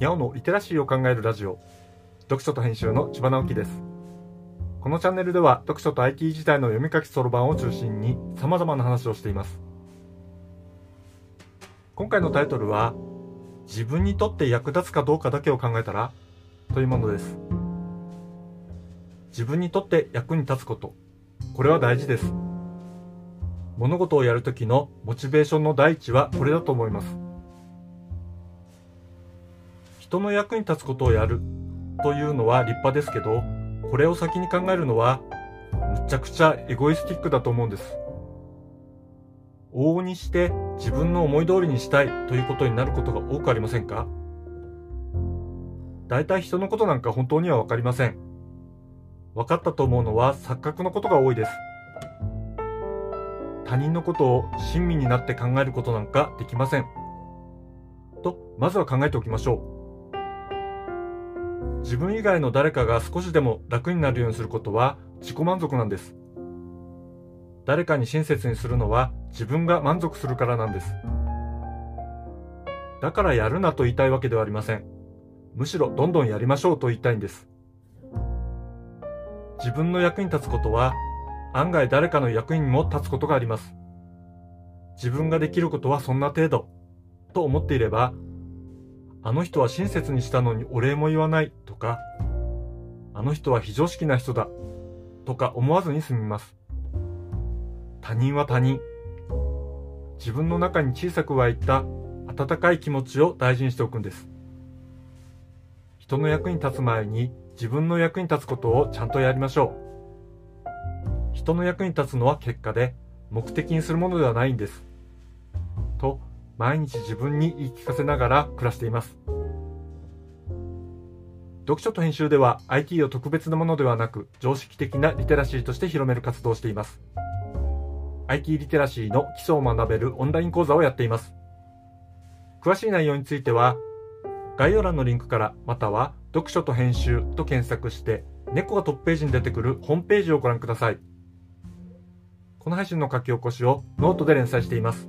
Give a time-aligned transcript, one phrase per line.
[0.00, 1.58] にゃおのリテラシーを考えるラジオ。
[2.20, 3.82] 読書と編集の千葉直樹です。
[4.80, 9.60] このチャンネルでは読書と IT 時代の読み書きそろばんを中心に様々な話をしています。
[11.94, 12.94] 今回のタイトルは
[13.66, 16.12] 自分にとって役立つかどうかだけを考えたら
[16.72, 17.36] というものです。
[19.32, 20.94] 自分にとって役に立つこと。
[21.52, 22.32] これは大事です。
[23.76, 27.29] 物事をやるときのモチベーションの第一はこれだと思います。
[30.10, 31.40] 人の役に立つことをやる。
[32.02, 33.44] というのは立派ですけど
[33.92, 35.20] これを先に考えるのは
[35.72, 37.96] むちゃくちゃエゴイスティックだと思うんです。
[39.72, 44.08] 往々にして自分の思い通りにしたいということになることが多くありませんか？
[46.08, 48.16] 大体人のことなんか本当にはわかりません。
[49.36, 51.52] 分かったと思うのは錯覚のことが多いです。
[53.64, 56.86] 他人のことを親身になって考えることなんかできません。
[58.24, 59.79] と、まずは考えておきましょう。
[61.82, 66.14] 自分以外の誰かが少しでも楽になるようにすることは自己満足なんです。
[67.66, 70.92] 誰かに親切にするのは自分が満足するからなんです。
[73.00, 74.84] だからやるなと言いたいわけではありません。
[75.54, 77.48] むしろどんどんやりましょうと言いたいんです。
[79.58, 80.94] 自分の役に立つことは
[81.52, 83.74] 案外誰かの役にも立つことがあります。
[84.96, 86.68] 自分ができることはそんな程度
[87.32, 88.12] と思っていれば、
[89.22, 91.98] あの人は親切にしたのにお礼も言わないとか、
[93.12, 94.48] あの人は非常識な人だ
[95.26, 96.56] とか思わずに済みます。
[98.00, 98.80] 他人は他人。
[100.18, 101.84] 自分の中に小さく湧いた
[102.26, 104.28] 温かい気持ちを大事にしておくんです。
[105.98, 109.74] 人の役に立つ前に自分の役に立つことをちゃんとやりましょ
[111.34, 111.36] う。
[111.36, 112.94] 人の役に立つのは結果で
[113.30, 114.82] 目的にするものではないんです。
[115.98, 116.20] と、
[116.60, 119.16] 毎日自分に言い聞かせながら暮らしています。
[121.60, 127.00] 読書と編集では IT を特別なものではなく常識的なリテラシーとして広める活動をしています。
[128.26, 131.32] IT リテラシーの基礎を学べるオンライン講座をやっています。
[132.62, 133.78] 詳しい内容については
[134.58, 140.98] 概要欄のリンクからまたは読書と編集と検索して猫がトップページに出てくるホームページをご覧ください。
[142.58, 145.08] この配信の書き起こしをノートで連載しています。